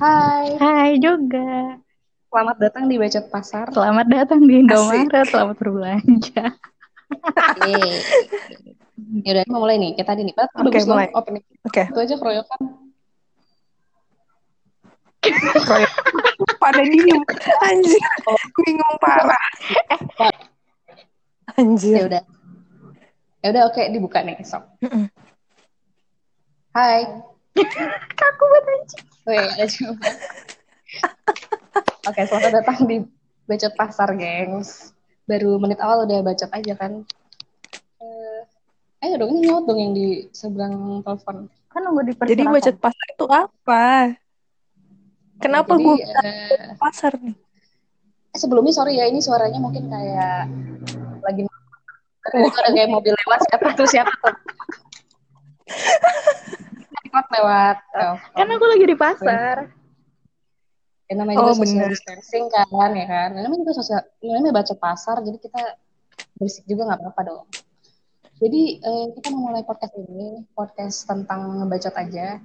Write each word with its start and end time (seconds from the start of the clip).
Hai, 0.00 0.56
Hai 0.56 0.90
juga. 0.96 1.76
selamat 2.32 2.56
datang 2.56 2.88
di 2.88 2.96
Bacot 2.96 3.26
Pasar. 3.28 3.68
Selamat 3.68 4.06
datang 4.08 4.40
di 4.48 4.64
Indomaret. 4.64 5.28
Selamat 5.28 5.56
berbelanja. 5.60 6.56
Yeay. 7.68 8.00
Yaudah, 9.28 9.44
mau 9.52 9.60
mulai 9.60 9.76
nih. 9.76 9.92
Kayak 10.00 10.08
tadi 10.08 10.20
nih, 10.24 10.32
Oke, 10.32 10.78
loh 10.80 10.96
mulai. 10.96 11.12
opening. 11.12 11.44
Oke. 11.68 11.84
Itu 11.84 11.98
aja 12.00 12.14
keroyokan. 12.16 12.60
Pada 16.64 16.80
diem. 16.80 17.20
Anjir. 17.60 18.00
Bingung 18.56 18.96
parah. 19.04 19.44
Anjir. 21.60 22.08
udah. 22.08 22.24
Ya 23.44 23.48
udah, 23.52 23.62
oke, 23.68 23.82
dibuka 23.92 24.24
nih 24.24 24.40
sok. 24.48 24.64
Hai. 26.72 27.29
Kaku 28.18 28.44
banget 28.46 28.64
anjir. 28.70 29.00
Wih, 29.26 29.38
ada 29.38 29.66
coba. 29.66 30.08
Oke, 32.08 32.20
selamat 32.26 32.52
datang 32.62 32.78
di 32.86 32.96
Bacot 33.46 33.72
Pasar, 33.74 34.08
gengs. 34.14 34.94
Baru 35.26 35.58
menit 35.58 35.78
awal 35.82 36.06
udah 36.06 36.22
bacot 36.22 36.50
aja 36.50 36.74
kan. 36.78 37.02
Eh, 38.00 38.40
ayo 39.06 39.14
dong, 39.18 39.30
ini 39.34 39.50
nyaut 39.50 39.66
dong 39.66 39.78
yang 39.78 39.92
di 39.94 40.26
seberang 40.34 41.02
telepon. 41.02 41.50
Kan 41.70 41.80
nunggu 41.86 42.02
di 42.10 42.12
Jadi 42.14 42.42
bacot 42.46 42.76
pasar 42.78 43.06
itu 43.14 43.26
apa? 43.30 44.14
Kenapa 45.40 45.72
gue 45.78 45.96
eh, 46.02 46.74
pasar 46.76 47.16
nih? 47.18 47.36
Sebelumnya 48.36 48.70
sorry 48.70 48.98
ya 48.98 49.10
ini 49.10 49.18
suaranya 49.18 49.58
mungkin 49.58 49.90
kayak 49.90 50.46
lagi 51.26 51.42
ada 52.20 52.70
kayak 52.70 52.90
mobil 52.92 53.10
lewat 53.16 53.40
siapa 53.48 53.68
tuh 53.74 53.88
siapa 53.88 54.12
tuh 54.20 54.34
lewat 57.10 57.26
lewat 57.34 57.76
telepon. 57.90 58.34
Kan 58.38 58.48
aku 58.48 58.66
lagi 58.66 58.84
di 58.86 58.96
pasar. 58.96 59.56
ya, 61.04 61.14
namanya 61.18 61.42
Oh, 61.42 61.50
juga 61.50 61.66
social 61.66 61.82
bener. 61.82 61.90
distancing 61.90 62.44
kan 62.46 62.90
ya 62.94 63.02
kan 63.04 63.28
namanya 63.34 63.66
juga 63.66 63.74
sosial 63.74 63.98
namanya 64.22 64.62
baca 64.62 64.74
pasar 64.78 65.18
jadi 65.26 65.38
kita 65.42 65.62
berisik 66.38 66.62
juga 66.70 66.86
nggak 66.86 67.02
apa-apa 67.02 67.22
dong 67.26 67.46
jadi 68.38 68.62
eh, 68.78 69.04
kita 69.18 69.26
mau 69.34 69.50
mulai 69.50 69.66
podcast 69.66 69.90
ini 69.98 70.46
podcast 70.54 71.10
tentang 71.10 71.58
ngebacot 71.58 71.98
aja 71.98 72.38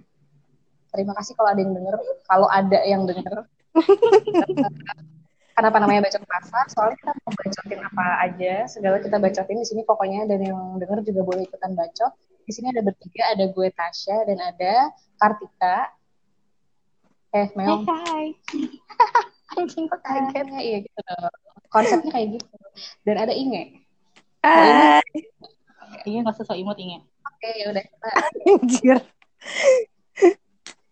terima 0.90 1.14
kasih 1.14 1.38
kalau 1.38 1.54
ada 1.54 1.62
yang 1.62 1.78
denger 1.78 1.94
kalau 2.26 2.48
ada 2.50 2.80
yang 2.90 3.06
denger 3.06 3.46
kenapa 5.56 5.78
namanya 5.80 6.06
bacot 6.06 6.24
pasar 6.28 6.66
soalnya 6.70 6.96
kita 7.00 7.12
mau 7.16 7.32
bacotin 7.32 7.80
apa 7.82 8.06
aja 8.28 8.54
segala 8.68 8.98
kita 9.00 9.18
bacotin 9.18 9.58
di 9.64 9.68
sini 9.68 9.82
pokoknya 9.88 10.28
dan 10.28 10.40
yang 10.44 10.60
denger 10.78 11.00
juga 11.08 11.22
boleh 11.24 11.42
ikutan 11.48 11.72
bacot 11.74 12.12
di 12.46 12.52
sini 12.52 12.70
ada 12.70 12.84
bertiga 12.84 13.24
ada 13.32 13.46
gue 13.50 13.68
Tasya 13.72 14.18
dan 14.28 14.38
ada 14.38 14.74
Kartika 15.18 15.78
eh 17.36 17.48
Mel 17.56 17.84
Hai. 17.84 18.32
Anjing 19.60 19.88
kok 19.92 20.00
kaget. 20.00 20.32
Kaget. 20.32 20.48
Iya 20.56 20.78
gitu 20.88 21.00
dong. 21.04 21.36
Konsepnya 21.68 22.12
kayak 22.16 22.28
gitu. 22.40 22.56
Dan 23.04 23.16
ada 23.20 23.36
Inge. 23.36 23.84
Ah, 24.40 25.04
Iya 26.06 26.22
nggak 26.22 26.38
sok 26.38 26.58
imut 26.60 26.78
ingat. 26.78 27.02
Oke, 27.26 27.50
ya 27.58 27.66
udah. 27.74 27.84
Kita, 27.84 28.10
anjir. 28.54 28.98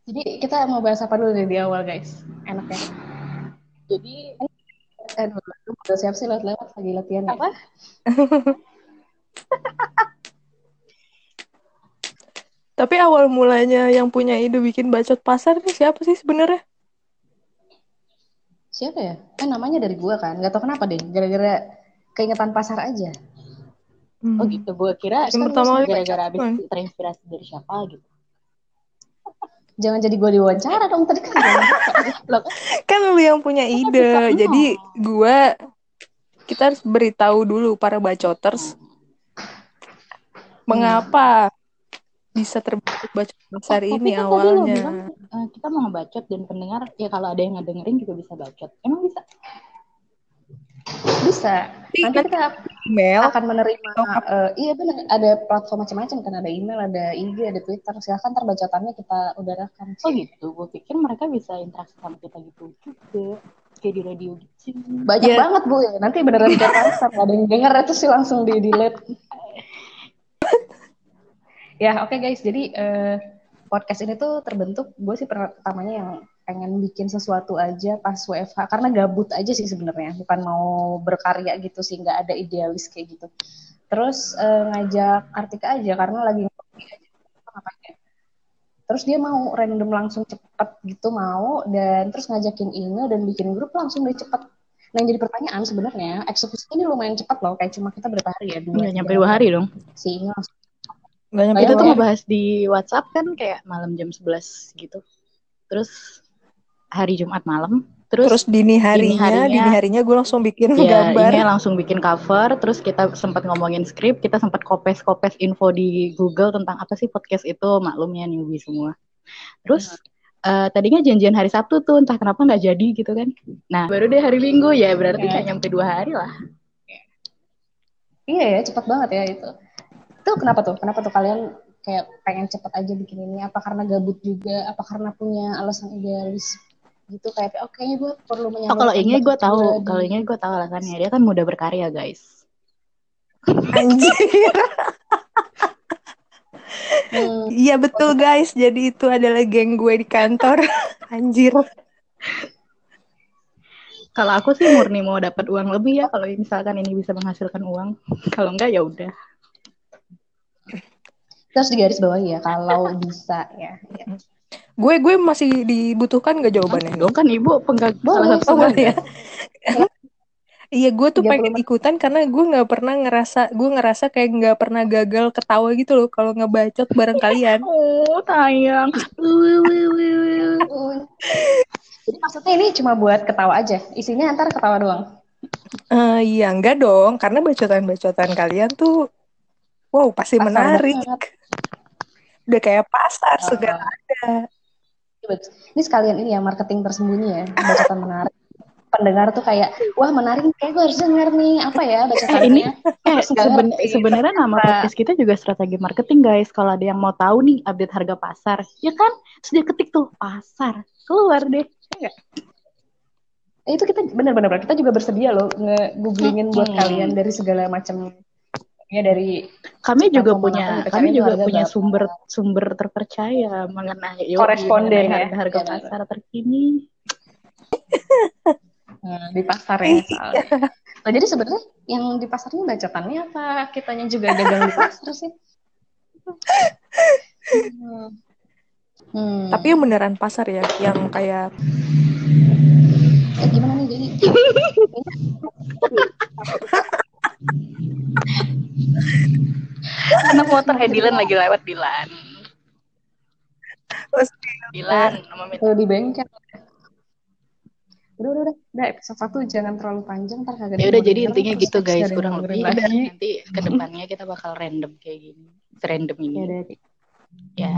jadi 0.10 0.24
kita 0.42 0.58
mau 0.68 0.82
bahas 0.82 1.06
apa 1.06 1.16
dulu 1.16 1.32
nih 1.38 1.46
di 1.48 1.58
awal, 1.62 1.86
guys? 1.86 2.26
Enak 2.50 2.66
ya. 2.72 2.82
Jadi 3.94 4.40
Aduh, 5.20 5.40
lu 5.40 5.72
udah 5.86 5.98
siap 6.00 6.16
sih 6.18 6.26
lewat-lewat 6.26 6.68
lagi 6.74 6.92
latihan 6.96 7.24
ya? 7.30 7.34
Apa? 7.38 7.50
Tapi 12.74 12.96
awal 12.98 13.30
mulanya 13.30 13.86
yang 13.94 14.10
punya 14.10 14.34
ide 14.42 14.58
bikin 14.58 14.90
bacot 14.90 15.22
pasar 15.22 15.62
nih 15.62 15.72
siapa 15.78 16.02
sih 16.02 16.18
sebenarnya? 16.18 16.66
Siapa 18.74 18.98
ya? 18.98 19.16
Eh 19.38 19.46
namanya 19.46 19.78
dari 19.78 19.94
gua 19.94 20.18
kan. 20.18 20.42
Gak 20.42 20.50
tau 20.50 20.66
kenapa 20.66 20.90
deh. 20.90 20.98
Gara-gara 20.98 21.70
keingetan 22.18 22.50
pasar 22.50 22.82
aja. 22.82 23.14
Hmm. 24.26 24.42
oh 24.42 24.46
gitu. 24.50 24.74
Gue 24.74 24.98
kira 24.98 25.30
Yang 25.30 25.54
pertama 25.54 25.86
gua 25.86 25.94
gara-gara 25.94 26.24
abis 26.34 26.42
terinspirasi 26.66 27.24
dari 27.30 27.46
siapa 27.46 27.76
gitu. 27.94 28.08
Jangan 29.78 30.00
jadi 30.02 30.16
gua 30.22 30.30
diwawancara 30.30 30.86
dong. 30.90 31.04
Tadi 31.10 31.20
kan 31.22 31.34
Kan 32.86 33.00
lu 33.10 33.18
yang 33.18 33.42
punya 33.42 33.66
Kan 33.66 33.78
ide. 33.90 34.10
Jadi 34.38 34.64
gua 35.02 35.58
kita 36.44 36.70
harus 36.72 36.82
beritahu 36.84 37.48
dulu 37.48 37.80
para 37.80 37.98
bacoters 37.98 38.76
mengapa 40.68 41.52
bisa 42.34 42.60
terbentuk 42.60 43.12
bacot 43.14 43.38
Eh, 43.54 43.94
ini 43.94 44.18
kan 44.18 44.26
awalnya. 44.26 44.74
bilang 44.74 44.98
eh, 45.14 45.46
kita 45.54 45.70
mau 45.70 45.86
ngebacot 45.86 46.26
dan 46.26 46.42
pendengar 46.50 46.82
ya 46.98 47.06
kalau 47.14 47.30
ada 47.30 47.42
yang 47.46 47.62
ngedengerin 47.62 48.02
juga 48.02 48.14
bisa 48.18 48.34
bacot. 48.34 48.72
Emang 48.82 49.06
bisa? 49.06 49.22
bisa. 51.24 51.56
Nanti 51.94 52.26
kita 52.26 52.48
Email. 52.84 53.22
Akan 53.32 53.48
menerima 53.48 53.90
eh, 54.28 54.50
iya 54.60 54.74
benar 54.76 55.08
ada 55.08 55.30
platform 55.48 55.88
macam-macam 55.88 56.18
kan 56.20 56.34
ada 56.44 56.50
email 56.52 56.80
ada 56.84 57.16
IG 57.16 57.38
ada 57.48 57.62
Twitter. 57.64 57.94
Silahkan 58.04 58.36
terbacotannya 58.36 58.92
kita 58.98 59.20
udarakan. 59.40 59.88
Oh 60.04 60.12
gitu. 60.12 60.46
Gue 60.52 60.68
pikir 60.68 60.96
mereka 61.00 61.32
bisa 61.32 61.56
interaksi 61.64 61.96
sama 62.00 62.20
kita 62.20 62.44
gitu 62.44 62.76
juga. 62.84 63.40
Kayak 63.80 63.94
di 64.00 64.02
radio 64.04 64.32
gitu. 64.40 64.80
banyak 65.04 65.32
Ya. 65.32 65.38
banget 65.40 65.64
bu. 65.68 65.78
Ya 65.80 65.92
nanti 66.00 66.18
beneran 66.24 66.52
ke 66.56 66.68
pasar 66.68 67.10
nggak 67.16 67.24
ada 67.24 67.34
yang 67.36 67.48
denger 67.48 67.72
itu 67.88 67.94
sih 67.96 68.10
langsung 68.12 68.44
di 68.44 68.56
delete. 68.60 69.00
Ya 71.80 72.04
oke 72.04 72.16
guys. 72.20 72.44
Jadi 72.44 72.72
eh, 72.76 73.16
podcast 73.72 74.04
ini 74.04 74.20
tuh 74.20 74.44
terbentuk 74.44 74.92
gue 74.96 75.16
sih 75.16 75.28
pertamanya 75.28 75.94
yang 75.94 76.10
pengen 76.44 76.80
bikin 76.84 77.08
sesuatu 77.08 77.56
aja 77.56 77.96
pas 78.00 78.20
WFH 78.20 78.68
karena 78.68 78.88
gabut 78.92 79.32
aja 79.32 79.52
sih 79.56 79.68
sebenarnya 79.68 80.16
bukan 80.20 80.40
mau 80.44 81.00
berkarya 81.00 81.56
gitu 81.64 81.80
sih 81.80 82.00
nggak 82.00 82.28
ada 82.28 82.34
idealis 82.36 82.88
kayak 82.92 83.16
gitu. 83.16 83.28
Terus 83.88 84.36
eh, 84.38 84.64
ngajak 84.70 85.22
Artika 85.32 85.68
aja 85.80 85.94
karena 85.96 86.20
lagi 86.28 86.42
ngopi 86.46 86.84
aja. 86.88 87.08
Ngapain 87.54 87.80
ya 87.88 87.94
terus 88.84 89.10
dia 89.10 89.18
mau 89.18 89.56
random 89.56 89.90
langsung 89.90 90.22
cepet 90.28 90.70
gitu 90.86 91.10
mau 91.10 91.64
dan 91.66 92.12
terus 92.12 92.28
ngajakin 92.28 92.70
email 92.76 93.08
dan 93.08 93.24
bikin 93.24 93.56
grup 93.56 93.72
langsung 93.74 94.04
deh 94.04 94.14
cepet. 94.14 94.42
Nah 94.94 94.98
yang 95.02 95.08
jadi 95.10 95.20
pertanyaan 95.24 95.64
sebenarnya 95.66 96.14
eksekusinya 96.30 96.78
ini 96.78 96.86
lumayan 96.86 97.18
cepat 97.18 97.42
loh 97.42 97.58
kayak 97.58 97.74
cuma 97.74 97.90
kita 97.90 98.12
berapa 98.12 98.30
hari 98.38 98.54
ya? 98.54 98.60
Dua 98.62 98.78
Nggak 98.78 98.86
tiga 98.86 98.98
nyampe 99.02 99.14
dua 99.18 99.28
hari. 99.34 99.48
dong. 99.50 99.66
si 99.98 100.22
email 100.22 100.36
langsung 100.38 100.56
nggak 101.34 101.46
nyampe 101.50 101.62
Kita 101.66 101.74
tuh 101.74 101.86
ngebahas 101.90 102.22
di 102.30 102.44
WhatsApp 102.70 103.06
kan 103.10 103.26
kayak 103.34 103.60
malam 103.66 103.98
jam 103.98 104.14
11 104.14 104.78
gitu. 104.78 105.00
Terus 105.66 105.90
hari 106.94 107.18
Jumat 107.18 107.42
malam. 107.44 107.82
Terus 108.08 108.30
Terus, 108.30 108.44
dini 108.46 108.78
harinya, 108.78 109.18
harinya- 109.26 109.50
dini 109.50 109.70
harinya 109.74 110.02
gue 110.06 110.14
langsung 110.14 110.46
bikin 110.46 110.78
ya 110.78 111.10
gambar. 111.10 111.34
ini 111.34 111.42
langsung 111.42 111.74
bikin 111.74 111.98
cover. 111.98 112.62
Terus 112.62 112.78
kita 112.78 113.10
sempat 113.18 113.42
ngomongin 113.42 113.82
skrip. 113.84 114.22
Kita 114.22 114.38
sempat 114.38 114.62
kopes-kopes 114.62 115.34
info 115.42 115.74
di 115.74 116.14
Google 116.14 116.54
tentang 116.54 116.78
apa 116.78 116.94
sih 116.94 117.10
podcast 117.10 117.42
itu. 117.42 117.82
Maklumnya 117.82 118.30
newbie 118.30 118.62
semua. 118.62 118.94
Terus 119.66 119.98
eh, 120.46 120.70
tadinya 120.70 121.02
janjian 121.02 121.34
hari 121.34 121.50
Sabtu 121.50 121.82
tuh. 121.82 121.98
Entah 121.98 122.22
kenapa 122.22 122.46
nggak 122.46 122.62
jadi 122.62 122.88
gitu 122.94 123.18
kan. 123.18 123.34
Nah 123.66 123.90
baru 123.90 124.06
deh 124.06 124.22
hari 124.22 124.38
Minggu 124.38 124.78
ya. 124.78 124.94
Berarti 124.94 125.26
Ya. 125.26 125.32
kayak 125.34 125.46
nyampe 125.50 125.68
dua 125.74 125.86
hari 125.90 126.14
lah. 126.14 126.30
iya 128.24 128.46
ya 128.56 128.60
cepat 128.64 128.86
banget 128.88 129.10
ya 129.20 129.24
itu 129.36 129.50
itu 130.24 130.32
kenapa 130.40 130.64
tuh 130.64 130.80
kenapa 130.80 131.04
tuh 131.04 131.12
kalian 131.12 131.52
kayak 131.84 132.08
pengen 132.24 132.48
cepet 132.48 132.72
aja 132.72 132.94
bikin 132.96 133.20
ini 133.20 133.44
apa 133.44 133.60
karena 133.60 133.84
gabut 133.84 134.16
juga 134.24 134.72
apa 134.72 134.80
karena 134.80 135.12
punya 135.12 135.60
alasan 135.60 135.92
idealis 135.92 136.56
gitu 137.12 137.28
kayak 137.36 137.60
oke 137.60 137.76
kayaknya 137.76 137.98
gue 138.00 138.12
perlu 138.26 138.48
Oh 138.48 138.52
menyalurkan 138.54 138.80
kalau 138.80 138.94
ini 138.96 139.14
gue 139.20 139.36
tahu. 139.36 139.60
Kalau 139.84 140.02
ini 140.02 140.16
gue 140.24 140.38
tahu 140.40 140.54
alasannya. 140.56 140.96
Dia 141.04 141.10
kan 141.12 141.22
mudah 141.22 141.44
berkarya 141.44 141.92
guys. 141.92 142.48
Anjir. 143.76 144.56
Hmm, 147.12 147.52
Iya 147.64 147.76
betul 147.76 148.16
guys. 148.16 148.56
Jadi 148.56 148.96
itu 148.96 149.06
adalah 149.12 149.44
geng 149.44 149.76
gue 149.76 150.00
di 150.00 150.08
kantor. 150.08 150.64
Anjir. 151.14 151.54
Kalau 154.14 154.34
aku 154.38 154.54
sih 154.54 154.70
murni 154.70 155.02
mau 155.02 155.18
dapat 155.18 155.50
uang 155.50 155.74
lebih 155.74 156.06
ya 156.06 156.08
kalau 156.08 156.30
misalkan 156.30 156.78
ini 156.80 156.94
bisa 156.94 157.12
menghasilkan 157.18 157.62
uang. 157.66 157.90
Kalau 158.32 158.54
enggak 158.56 158.72
ya 158.72 158.82
udah. 158.86 159.12
terus 161.54 161.70
di 161.70 161.78
garis 161.78 162.02
bawah 162.02 162.18
ya 162.18 162.42
kalau 162.42 162.98
bisa 162.98 163.46
ya, 163.62 163.78
ya. 163.94 164.18
Gue 164.74 164.98
gue 164.98 165.16
masih 165.22 165.64
dibutuhkan 165.64 166.42
gak 166.42 166.54
jawabannya? 166.58 166.98
Dong 166.98 167.14
kan 167.14 167.26
ibu 167.30 167.62
penggak 167.62 167.98
salah 168.02 168.42
satu 168.42 168.58
Oh, 168.58 168.70
ya. 168.74 168.94
Iya 170.74 170.90
gue 170.90 171.10
tuh 171.14 171.22
30 171.22 171.30
pengen 171.30 171.54
ikutan 171.62 171.94
karena 172.02 172.26
gue 172.26 172.44
nggak 172.50 172.66
pernah 172.66 172.98
ngerasa 172.98 173.54
gue 173.54 173.70
ngerasa 173.78 174.10
kayak 174.10 174.30
nggak 174.42 174.58
pernah 174.58 174.82
gagal 174.90 175.30
ketawa 175.30 175.70
gitu 175.78 175.94
loh 175.94 176.10
kalau 176.10 176.34
ngebacot 176.34 176.90
bareng 176.90 177.22
kalian. 177.30 177.62
Oh 177.62 178.18
tayang. 178.26 178.90
Uh. 179.22 181.06
jadi 182.10 182.18
maksudnya 182.18 182.54
ini 182.58 182.66
cuma 182.74 182.98
buat 182.98 183.22
ketawa 183.22 183.62
aja 183.62 183.86
isinya 183.94 184.34
antar 184.34 184.50
ketawa 184.50 184.82
doang 184.82 185.04
Eh 185.92 186.40
iya 186.40 186.50
enggak 186.50 186.80
dong 186.80 187.20
karena 187.20 187.44
bacotan-bacotan 187.44 188.32
kalian 188.34 188.72
tuh 188.74 189.12
wow 189.92 190.10
pasti 190.10 190.40
Pasar 190.40 190.48
menarik. 190.50 190.98
banget. 191.04 191.22
Udah 192.44 192.60
kayak 192.60 192.86
pasar 192.88 193.38
Oh. 193.40 193.48
segala 193.56 193.84
ada. 193.84 194.48
Ini 195.74 195.82
sekalian 195.82 196.20
ini 196.20 196.36
ya 196.36 196.44
marketing 196.44 196.84
tersembunyi 196.84 197.30
ya, 197.32 197.44
bacotan 197.48 198.00
menarik. 198.04 198.36
Pendengar 198.94 199.34
tuh 199.34 199.42
kayak, 199.42 199.74
wah 199.98 200.14
menarik, 200.14 200.46
kayak 200.62 200.78
gue 200.78 200.84
harus 200.86 201.00
denger 201.02 201.34
nih 201.34 201.56
apa 201.66 201.82
ya 201.82 202.02
bacotannya. 202.06 202.44
Eh, 202.44 202.50
ini 202.52 202.62
eh, 203.10 203.22
seben- 203.26 203.72
ngerti. 203.74 203.90
sebenarnya 203.90 204.34
nama 204.38 204.60
podcast 204.62 204.94
kita 204.94 205.12
juga 205.18 205.34
strategi 205.34 205.82
marketing 205.82 206.22
guys. 206.22 206.54
Kalau 206.54 206.78
ada 206.78 206.86
yang 206.86 207.00
mau 207.02 207.16
tahu 207.16 207.42
nih 207.42 207.66
update 207.66 207.90
harga 207.90 208.16
pasar, 208.20 208.60
ya 208.86 208.94
kan? 208.94 209.10
Sudah 209.42 209.64
ketik 209.66 209.90
tuh 209.90 210.14
pasar, 210.20 210.86
keluar 211.10 211.42
deh. 211.42 211.66
Ya 211.66 211.96
nggak? 212.06 212.16
Eh, 213.64 213.80
itu 213.80 213.84
kita 213.88 214.04
bener-bener 214.12 214.52
kita 214.60 214.76
juga 214.76 214.92
bersedia 214.92 215.32
loh 215.32 215.48
nge-googlingin 215.56 216.52
buat 216.52 216.68
kalian 216.68 217.16
dari 217.16 217.32
segala 217.32 217.72
macam 217.72 218.12
ya 218.94 219.02
dari 219.02 219.50
Kami 219.82 220.14
juga 220.14 220.38
punya, 220.38 220.86
kami 220.88 221.10
juga 221.12 221.34
harga 221.34 221.44
punya 221.50 221.66
berapa. 221.66 221.74
sumber 221.74 222.04
sumber 222.30 222.66
terpercaya 222.78 223.66
mengenai 223.68 224.22
Koresponden 224.38 225.10
mengenai 225.10 225.28
ya. 225.28 225.34
harga-harga 225.34 225.60
Iya, 225.60 225.68
pasar 225.82 226.02
terkini. 226.06 226.86
Hmm, 229.04 229.28
di 229.36 229.44
pasarnya 229.44 230.00
soalnya. 230.08 230.46
Nah, 231.04 231.12
jadi 231.12 231.26
sebenarnya 231.28 231.62
yang 231.92 232.16
di 232.22 232.28
pasarnya 232.32 232.64
bacotannya 232.64 233.20
apa? 233.28 233.46
Kitanya 233.76 234.06
juga 234.08 234.32
dagang 234.32 234.70
di 234.70 234.74
pasar 234.78 235.10
sih. 235.12 235.32
Hmm. 237.52 238.08
Hmm. 239.12 239.52
Tapi 239.52 239.66
yang 239.76 239.84
beneran 239.84 240.16
pasar 240.16 240.48
ya, 240.48 240.64
yang 240.80 241.12
kayak 241.12 241.52
Eh, 243.44 243.48
gimana 243.52 243.76
nih 243.76 243.88
jadi? 243.92 244.08
Anak 250.30 250.48
motor 250.48 250.76
Dilan 250.80 251.14
lagi 251.14 251.34
lewat 251.34 251.62
Dilan. 251.64 252.08
Dilan 254.72 255.12
Mit- 255.50 255.60
Kalau 255.60 255.76
di 255.76 255.86
bengkel. 255.86 256.26
Udah, 258.14 258.30
udah, 258.30 258.42
udah. 258.46 258.56
Udah, 258.72 258.86
episode 258.88 259.18
satu 259.18 259.38
jangan 259.44 259.76
terlalu 259.76 260.02
panjang, 260.04 260.46
ntar 260.46 260.56
kagak 260.56 260.78
Ya 260.78 260.88
udah 260.88 261.02
jadi 261.02 261.20
intinya 261.28 261.54
terus 261.54 261.64
gitu 261.66 261.78
guys 261.82 262.10
kurang 262.10 262.40
lebih 262.40 262.62
lagi. 262.62 262.80
nanti 263.10 263.30
ke 263.44 263.60
depannya 263.60 264.06
kita 264.06 264.24
bakal 264.24 264.54
random 264.54 264.96
kayak 264.98 265.20
gini 265.24 265.50
random 265.82 266.18
ini 266.22 266.38
Ya, 266.38 266.44
udah. 266.46 266.62
ya 267.58 267.76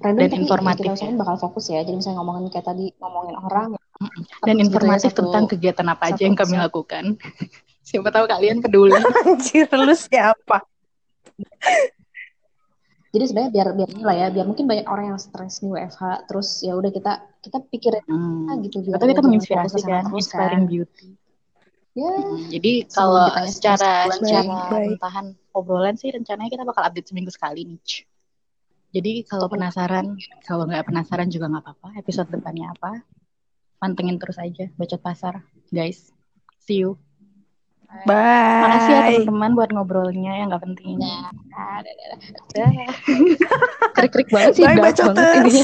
Random 0.00 0.20
Dan 0.22 0.30
tapi 0.30 0.42
informatif 0.42 0.84
kita 0.86 1.04
ya. 1.04 1.18
bakal 1.18 1.36
fokus 1.36 1.64
ya. 1.68 1.82
Jadi 1.82 1.96
misalnya 1.98 2.18
ngomongin 2.18 2.44
kayak 2.48 2.66
tadi, 2.66 2.86
ngomongin 2.96 3.34
orang. 3.36 3.68
dan 3.74 3.78
fokus 3.78 4.22
gitu 4.38 4.54
ya, 4.54 4.62
informatif 4.64 5.10
satu- 5.10 5.18
tentang 5.22 5.44
kegiatan 5.46 5.86
apa 5.88 6.04
aja 6.08 6.22
yang 6.22 6.34
kami 6.34 6.54
episode. 6.54 6.64
lakukan 6.66 7.04
siapa 7.84 8.08
tahu 8.08 8.24
kalian 8.24 8.64
peduli 8.64 8.96
anjir 9.28 9.68
lu 9.68 9.92
siapa? 9.92 10.64
Jadi 13.14 13.24
sebenarnya 13.30 13.52
biar 13.54 13.68
biar 13.78 13.88
inilah 13.94 14.16
ya, 14.16 14.26
biar 14.32 14.46
mungkin 14.48 14.66
banyak 14.66 14.88
orang 14.90 15.14
yang 15.14 15.20
stres 15.22 15.62
nih 15.62 15.70
WFH, 15.70 16.26
terus 16.26 16.48
ya 16.66 16.74
udah 16.74 16.90
kita 16.90 17.12
kita 17.44 17.58
pikirin 17.68 18.04
hmm. 18.08 18.48
ah, 18.48 18.56
gitu 18.64 18.76
atau 18.90 19.06
kita 19.06 19.20
menginspirasi 19.20 19.78
kan 19.84 20.08
inspiring 20.10 20.64
kan. 20.64 20.72
beauty 20.72 21.08
Ya, 21.94 22.10
Hmm, 22.10 22.50
jadi 22.50 22.90
kalau 22.90 23.30
kitanya 23.30 23.52
secara 23.54 23.92
secara 24.10 24.42
baik. 24.66 24.98
mentahan 24.98 25.26
obrolan 25.54 25.94
sih 25.94 26.10
rencananya 26.10 26.50
kita 26.50 26.66
bakal 26.66 26.82
update 26.82 27.06
seminggu 27.06 27.30
sekali 27.30 27.62
nih 27.62 27.78
jadi 28.90 29.22
kalau 29.30 29.46
penasaran 29.46 30.18
kalau 30.42 30.66
nggak 30.66 30.90
penasaran 30.90 31.30
juga 31.30 31.46
nggak 31.54 31.62
apa-apa 31.62 31.88
episode 32.02 32.26
depannya 32.34 32.74
apa 32.74 33.06
pantengin 33.78 34.18
terus 34.18 34.42
aja 34.42 34.66
bacot 34.74 34.98
pasar 34.98 35.46
guys 35.70 36.10
see 36.66 36.82
you 36.82 36.98
Bye. 38.02 38.60
makasih 38.66 38.92
ya 38.92 39.02
teman-teman 39.06 39.50
buat 39.54 39.70
ngobrolnya 39.70 40.32
yang 40.42 40.50
nggak 40.50 40.64
penting 40.66 40.98
Nah, 40.98 41.30
krik-krik 43.94 44.28
banget 44.34 44.52
sih, 44.58 44.64
Bye, 44.66 44.76
banget 44.82 45.28
ini. 45.46 45.62